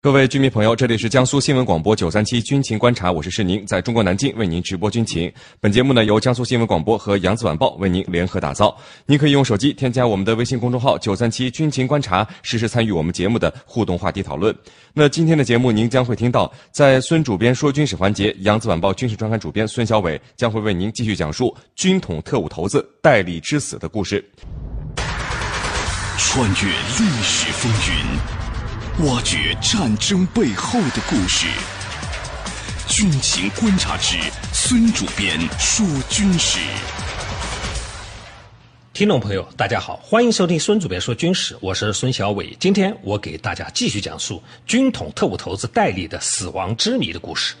[0.00, 5.30] 各位居民朋友，这里是江苏新闻广播九三七军情观察，我是世宁，在中国南京为您直播军情。
[5.58, 8.76] 本节目呢由江苏新闻广播和扬子晚报为您联合打造。
[9.06, 14.56] 您可以用手机添加我们的微信公众号九三七军情观察，实时参与我们节目的互动话题讨论。
[14.94, 24.24] 那今天的节目您将会听到，在孙主编说军事环节，扬子晚报军事专刊主编孙小伟将会为您继续讲述军统特务头子戴笠之死的故事。
[26.16, 28.47] 穿越历史风云。
[29.06, 31.46] 挖掘战争背后的故事，
[32.88, 34.18] 军情观察之
[34.52, 36.58] 孙主编说军事。
[38.92, 42.56] 听众朋友，大家好，欢迎收听孙主编说军事，我是孙小伟。
[42.58, 47.54] 今天我给大家继续讲述军统特务头子戴笠的死亡之谜的故事。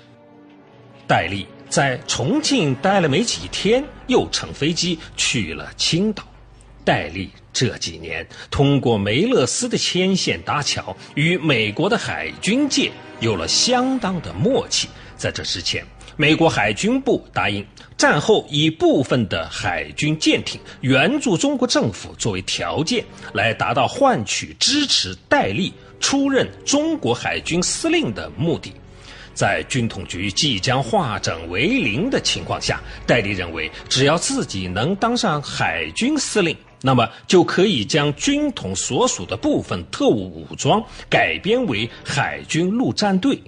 [1.06, 6.24] 戴笠在重庆待了没几天，又乘飞机去了青岛。
[6.88, 14.88] 戴笠这几年通过梅勒斯的牵线搭桥，与美国的海军界有了相当的默契。
[15.14, 15.84] 在这之前，
[16.16, 17.62] 美国海军部答应
[17.98, 28.72] 战后以部分的海军舰艇援助中国政府作为条件，来达到换取支持戴笠出任中国海军司令的目的。
[29.34, 36.56] 在军统局即将化整为零的情况下，戴笠认为，只要自己能当上海军司令。
[36.80, 43.40] 那么就可以将军统所属的部分特务武装改编为海军陆战队。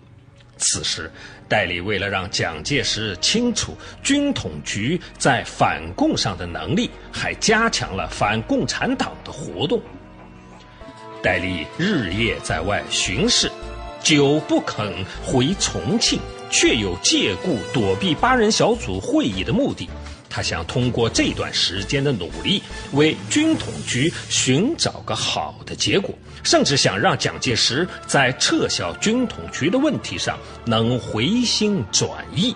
[0.56, 1.10] 此时，
[1.48, 9.80] 戴笠为了让蒋介石清楚军统局在反共上的能力，还加强了反共产党的活动。
[11.22, 13.50] 戴笠日夜在外巡视，
[14.02, 14.92] 久不肯
[15.24, 16.20] 回重庆，
[16.50, 19.88] 却有借故躲避八人小组会议的目的。
[20.30, 26.14] 他想通过这段时间的努力，为军统局寻找个好的结果，
[26.44, 32.54] 甚至想让蒋介石在撤销军统局的问题上能回心转意。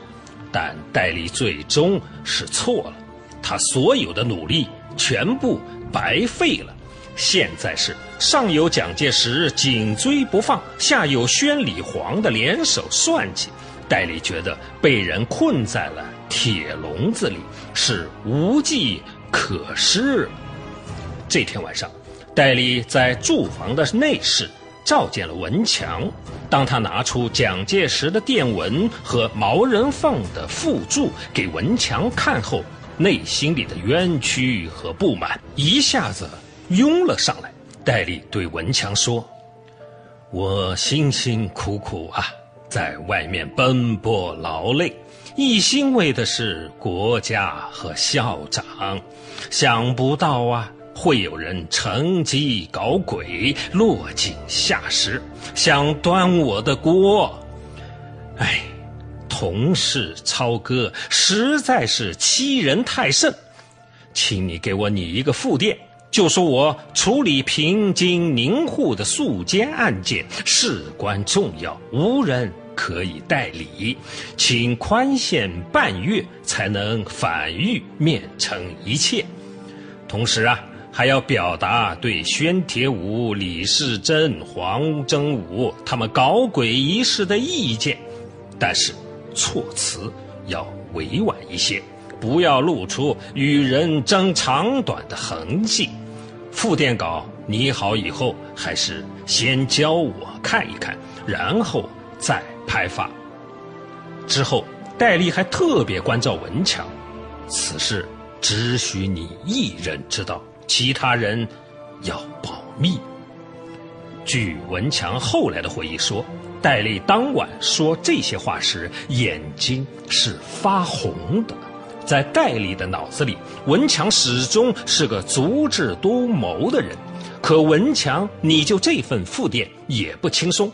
[0.53, 2.95] 但戴笠最终是错了，
[3.43, 5.61] 他所有的努力全部
[5.93, 6.73] 白费了。
[7.17, 13.49] 现在是上有蒋介石紧追不放，下有宣礼皇的联手算计，
[13.89, 16.05] 戴笠觉得被人困在了。
[16.29, 17.39] 铁笼子里
[17.75, 19.01] 是无计
[19.31, 20.29] 可施。
[21.29, 21.89] 这天晚上，
[22.35, 24.51] 戴笠在住房的内室
[24.85, 26.11] 召见了文强。
[26.51, 32.65] 当他拿出蒋介石的电文和毛人凤的附注给文强看后，
[32.97, 36.29] 内心里的冤屈和不满一下子
[36.69, 37.53] 涌了上来。
[37.85, 39.25] 戴笠对文强说
[40.33, 42.27] ：“我辛辛苦苦啊，
[42.75, 44.93] 在外面奔波劳累。”
[45.37, 48.65] 一心为的是国家和校长，
[49.49, 55.23] 想不到啊，会有人乘机搞鬼，落井下石，
[55.55, 57.37] 想端我的锅。
[58.39, 58.63] 哎，
[59.29, 63.35] 同事超哥实在是欺人太甚，
[64.13, 65.77] 请你给我拟一个复电，
[66.13, 72.53] 就说我处理平津宁沪的肃奸案件事关重要，无人。
[72.75, 73.97] 可以代理，
[74.37, 79.25] 请宽限半月，才能反狱面成一切。
[80.09, 80.61] 同时啊，
[80.93, 87.99] 还要表达对宣铁武、李世珍、黄征武他们搞鬼一事的意见，
[88.59, 88.93] 但是
[89.35, 90.13] 措辞
[90.47, 91.83] 要委婉一些，
[92.21, 95.89] 不要露出与人争长短的痕迹。
[96.53, 100.97] 复电稿拟好以后，还是先教我看一看，
[101.27, 102.41] 然后再。
[102.67, 103.11] 拍发
[104.27, 104.65] 之后，
[104.97, 106.87] 戴笠还特别关照文强，
[107.47, 108.07] 此事
[108.41, 111.47] 只许你一人知道，其他人
[112.03, 112.99] 要保密。
[114.25, 116.25] 据文强后来的回忆说，
[116.63, 121.55] 戴笠当晚说这些话时，眼睛是发红的。
[122.07, 123.37] 在戴笠的脑子里，
[123.67, 126.97] 文强始终是个足智多谋的人，
[127.43, 130.71] 可文强你就这份副电也不轻松。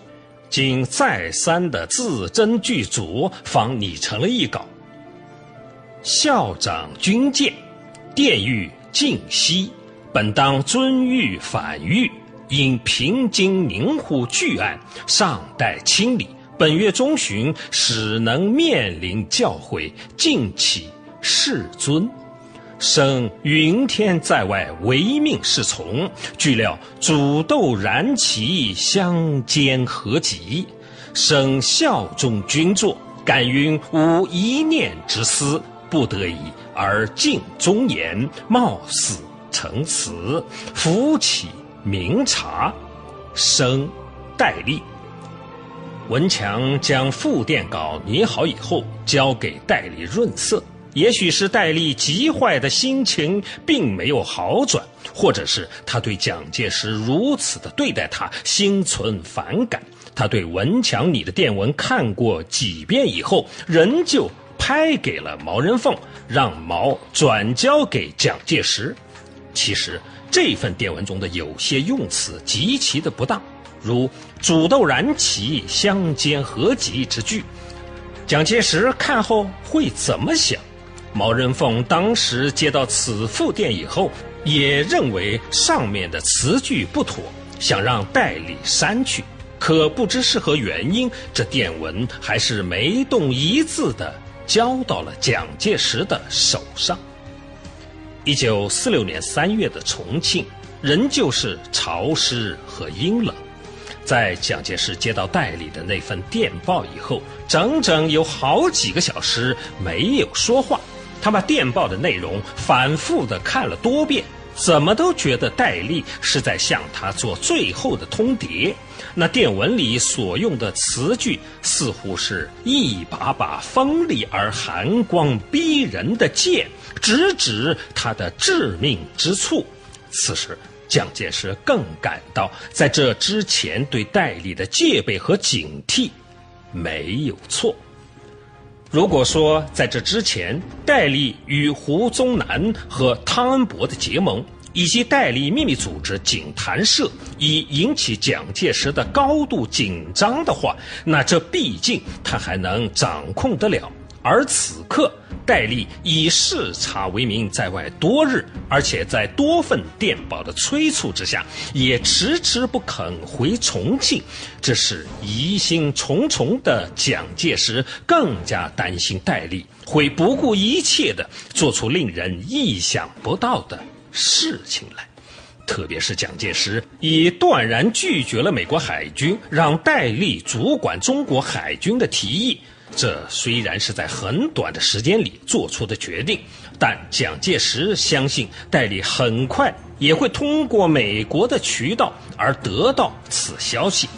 [0.50, 4.66] 经再三的字斟句酌，方拟成了一稿。
[6.02, 7.52] 校长军舰，
[8.14, 9.70] 电谕晋西，
[10.12, 12.10] 本当遵谕反谕，
[12.48, 16.26] 因平津宁沪巨案尚待清理，
[16.58, 20.88] 本月中旬始能面临教诲，敬启
[21.20, 22.10] 世尊。
[22.80, 26.10] 生云天在外，唯命是从。
[26.38, 30.66] 据料煮豆燃萁，相煎何急？
[31.12, 35.60] 生效忠君作，敢云无一念之私，
[35.90, 36.38] 不得已
[36.74, 39.18] 而尽忠言，冒死
[39.50, 40.42] 成辞，
[40.72, 41.48] 扶起
[41.84, 42.72] 明察。
[43.34, 43.86] 生
[44.38, 44.80] 戴笠。
[46.08, 50.62] 文强将副电稿拟好以后交给戴笠润色，
[50.94, 54.84] 也许是戴笠急坏的心情并没有好转，
[55.14, 59.82] 或者是他对蒋介石如此的对待他心存反感。
[60.14, 64.28] 他对文强里的电文看过几遍以后，仍旧
[64.58, 65.96] 拍给了毛人凤，
[66.28, 68.94] 让毛转交给蒋介石。
[69.54, 70.00] 其实
[70.30, 73.40] 这份电文中的有些用词极其的不当。
[73.80, 74.10] 如
[74.42, 77.42] “煮豆燃起，相煎何急”之句，
[78.26, 80.60] 蒋介石看后会怎么想？
[81.12, 84.10] 毛人凤当时接到此复电以后，
[84.44, 87.24] 也认为上面的词句不妥，
[87.58, 89.24] 想让代理删去。
[89.58, 94.14] 可不知是何原因，这电文还是没动一字的
[94.46, 96.98] 交到了蒋介石的手上。
[98.24, 100.46] 一九四六年三月的重庆，
[100.80, 103.34] 仍旧是潮湿和阴冷。
[104.04, 110.80] 在蒋介石接到代理的那份电报以后，整整有好几个小时没有说话。
[111.20, 114.24] 他把电报的内容反复的看了多遍，
[114.54, 118.74] 怎么都觉得戴笠是在向他做最后的通牒。
[119.14, 126.68] 那电文里所用的词句，似乎是一把把锋利而寒光逼人的剑，
[127.00, 129.66] 直指他的致命之处。
[130.10, 130.56] 此时。
[130.88, 136.10] 蒋介石更感到，在这之前对戴笠的戒备和警惕
[136.72, 137.72] 没有错。
[138.90, 147.08] 如果说在这之前，戴笠与胡宗南和汤恩伯的结盟，以及戴笠秘密组织警坛社，
[147.38, 153.88] 以引起蒋介石的高度紧张的话，那这毕竟他还能掌控得了。
[154.22, 155.12] 而此刻，
[155.50, 161.44] 戴笠以视察为名在外多日，而且在多份电报的催促之下，
[161.74, 164.22] 也迟迟不肯回重庆。
[164.60, 173.76] 这是疑心重重的蒋介石更加担心戴笠会不顾一切的做出令人意想不到的
[174.12, 175.04] 事情来。
[175.66, 182.60] 特别是蒋介石已断然拒绝了美国海军让戴笠主管中国海军的提议。
[182.94, 186.40] 这虽然是在很短的时间里做出的决定，
[186.78, 194.08] 但蒋介石相信戴笠很快也会通过美国的渠道而得到此消息。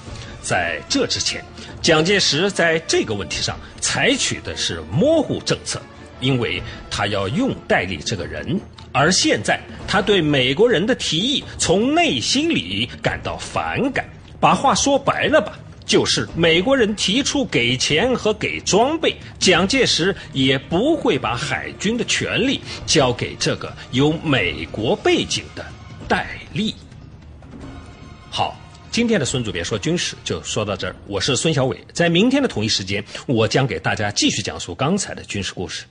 [0.40, 1.44] 在这之前，
[1.80, 5.80] 蒋介石在这个问题上采取的是模糊政策，
[6.18, 6.60] 因为
[6.90, 8.60] 他要用戴笠这个人，
[8.90, 14.04] 而现在他对美国人的提议从内心里感到反感。
[14.40, 15.56] 把话说白了吧。
[15.84, 25.64] 就是美国人提出给钱和给装备，蒋介石也不会把海军的权力交给这个有美国背景的
[26.08, 26.74] 戴笠。
[28.30, 28.56] 好，
[28.90, 35.84] 今天的孙主编说军事就说到这儿，我是孙小伟，在明天的同一时间，我将给大家继续讲述刚才的军事故事。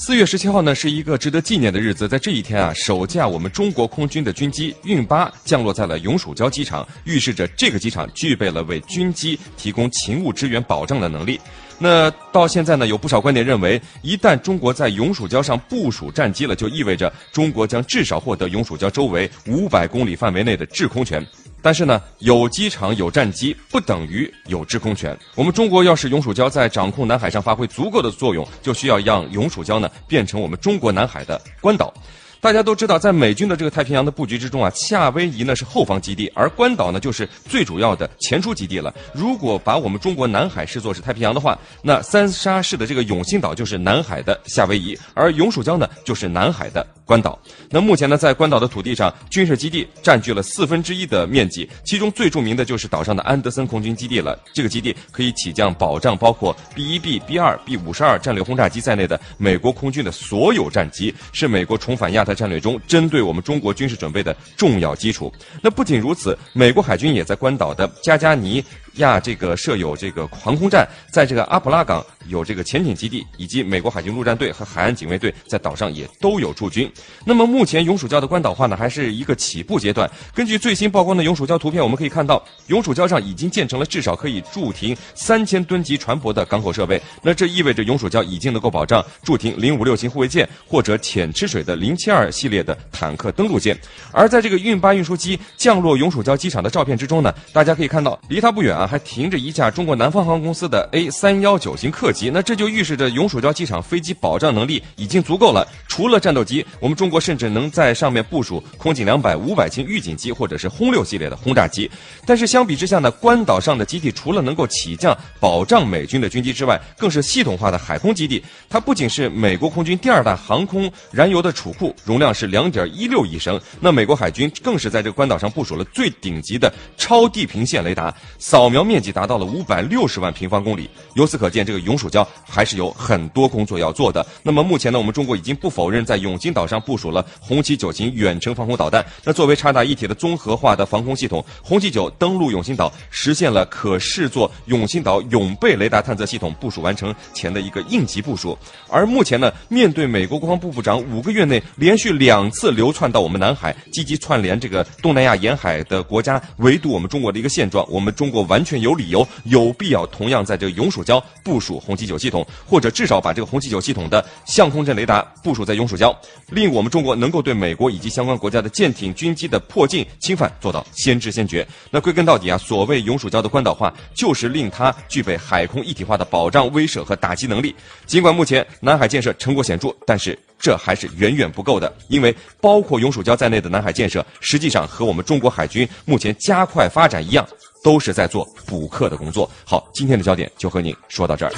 [0.00, 2.06] 四月十七号呢，是一个值得纪念的日子。
[2.06, 11.40] 在这一天啊，首架我们中国空军的军机运八降落在了永暑礁机场，预示着这个机场具备了为军机提供勤务支援保障的能力。
[11.80, 21.26] 那到现在呢，有不少观点认为，一旦中国在永暑礁上部署战机了，就意味着中国将至少获得永暑礁周围五百公里范围内的制空权。
[21.60, 25.18] 但是呢，有机场有战机不等于有制空权。
[25.34, 31.92] 我们中国要是永暑礁在掌控南海上发挥足够的作用，就需要让永暑礁呢变成我们中国南海的关岛。
[32.40, 38.94] 大家都知道，在美军的这个太平洋的布局之中啊，夏威夷呢是后方基地，而关岛呢就是最主要的前出基地了。
[39.12, 47.36] 如果把我们中国南海视作是太平洋的话，那三沙市的这个永兴岛就是南海的夏威夷，而永暑礁呢就是南海的关岛。
[47.70, 54.38] 那目前呢，在关岛的土地上，军事基地占据了四分之一的面积，其中最著名的就是岛上的安德森空军基地了。
[54.54, 62.27] 这个基地可以起降保障包括 B 一 B、B 二、B 五十二战略轰炸机在内的美国空军的所有战机，是美国重返亚。
[62.28, 65.32] 在战略中，针对我们中国军事准备的重要基础。
[65.62, 68.62] 那不仅如此，美国海军也在关岛的加加尼。
[68.98, 76.90] 亚这个设有这个航空站，在这个阿普拉港有这个潜艇基地，以及美国海军陆战队和海岸警卫队在岛上也都有驻军。
[77.24, 80.08] 那么目前永暑礁的关岛化呢，还是一个起步阶段。
[80.34, 87.00] 根据最新曝光的永暑礁图片，我们可以看到，永暑礁上已经建成了至少可以驻停三千吨级船舶的港口设备。
[87.22, 93.78] 那这意味着永暑礁已经能够保障驻停零五六型护卫舰或者浅吃水的零七二系列的坦克登陆舰。
[94.12, 98.87] 而在这个运八运输机降落永暑礁机场的照片之中呢，大家可以看到，离它不远啊。
[98.88, 105.68] 还停着一架中国南方航空公司的 A 三幺九型客机，那这就预示着永暑礁机场飞机保障能力已经足够了。
[105.86, 111.90] 除了战斗机，我们中国甚至能在上面部署空警两百、五百型预警机，或者是轰六系列的轰炸机。
[112.24, 118.42] 但是相比之下呢，关岛上的基地除了能够起降保障美军的军机之外，更是系统化的海空基地。
[118.68, 123.60] 它不仅是美国空军第二大航空燃油的储库，容量是两点一六亿升。
[123.80, 130.88] 那美国海军更是在这个关岛上部署了最顶级的超地平线雷达，扫描面积达到了五百六十万平方公里。
[131.14, 134.24] 由此可见，这个永暑礁还是有很多工作要做的。
[134.42, 139.04] 那么目前呢，我们中国已经不否认在永兴岛上部署了红旗九型远程防空导弹。
[139.24, 148.56] 那作为插打一体的综合化的防空系统，红旗九登陆永兴岛，实现了可视作永兴岛永备雷达探测系统部署完成前的一个应急部署。
[148.88, 166.12] 而目前呢，面对美国国防部部长五个月内连续两次流窜到我们南海，积极串联这个东南亚沿海的国家，围堵我们中国的一个现状，我们中国完完全有理由、有必要同样在这个永暑礁部署红旗九系统，或者至少把这个红旗九系统的相控阵雷达部署在永暑礁，
[166.48, 171.64] 令我们中国能够对美国以及相关国家的舰艇、军机的迫近侵犯做到先知先觉。
[171.88, 177.72] 那归根到底啊，所谓永暑礁的关岛化，就是令它具备海空一体化的保障、威慑和打击能力。
[178.06, 187.46] 尽管目前南海建设成果显著，但是这还是远远不够的，因为包括永暑礁在内的南海建设，实际上和我们中国海军目前加快发展一样，
[187.82, 189.48] 都是在做补课的工作。
[189.64, 191.52] 好，今天的焦点就和您说到这儿。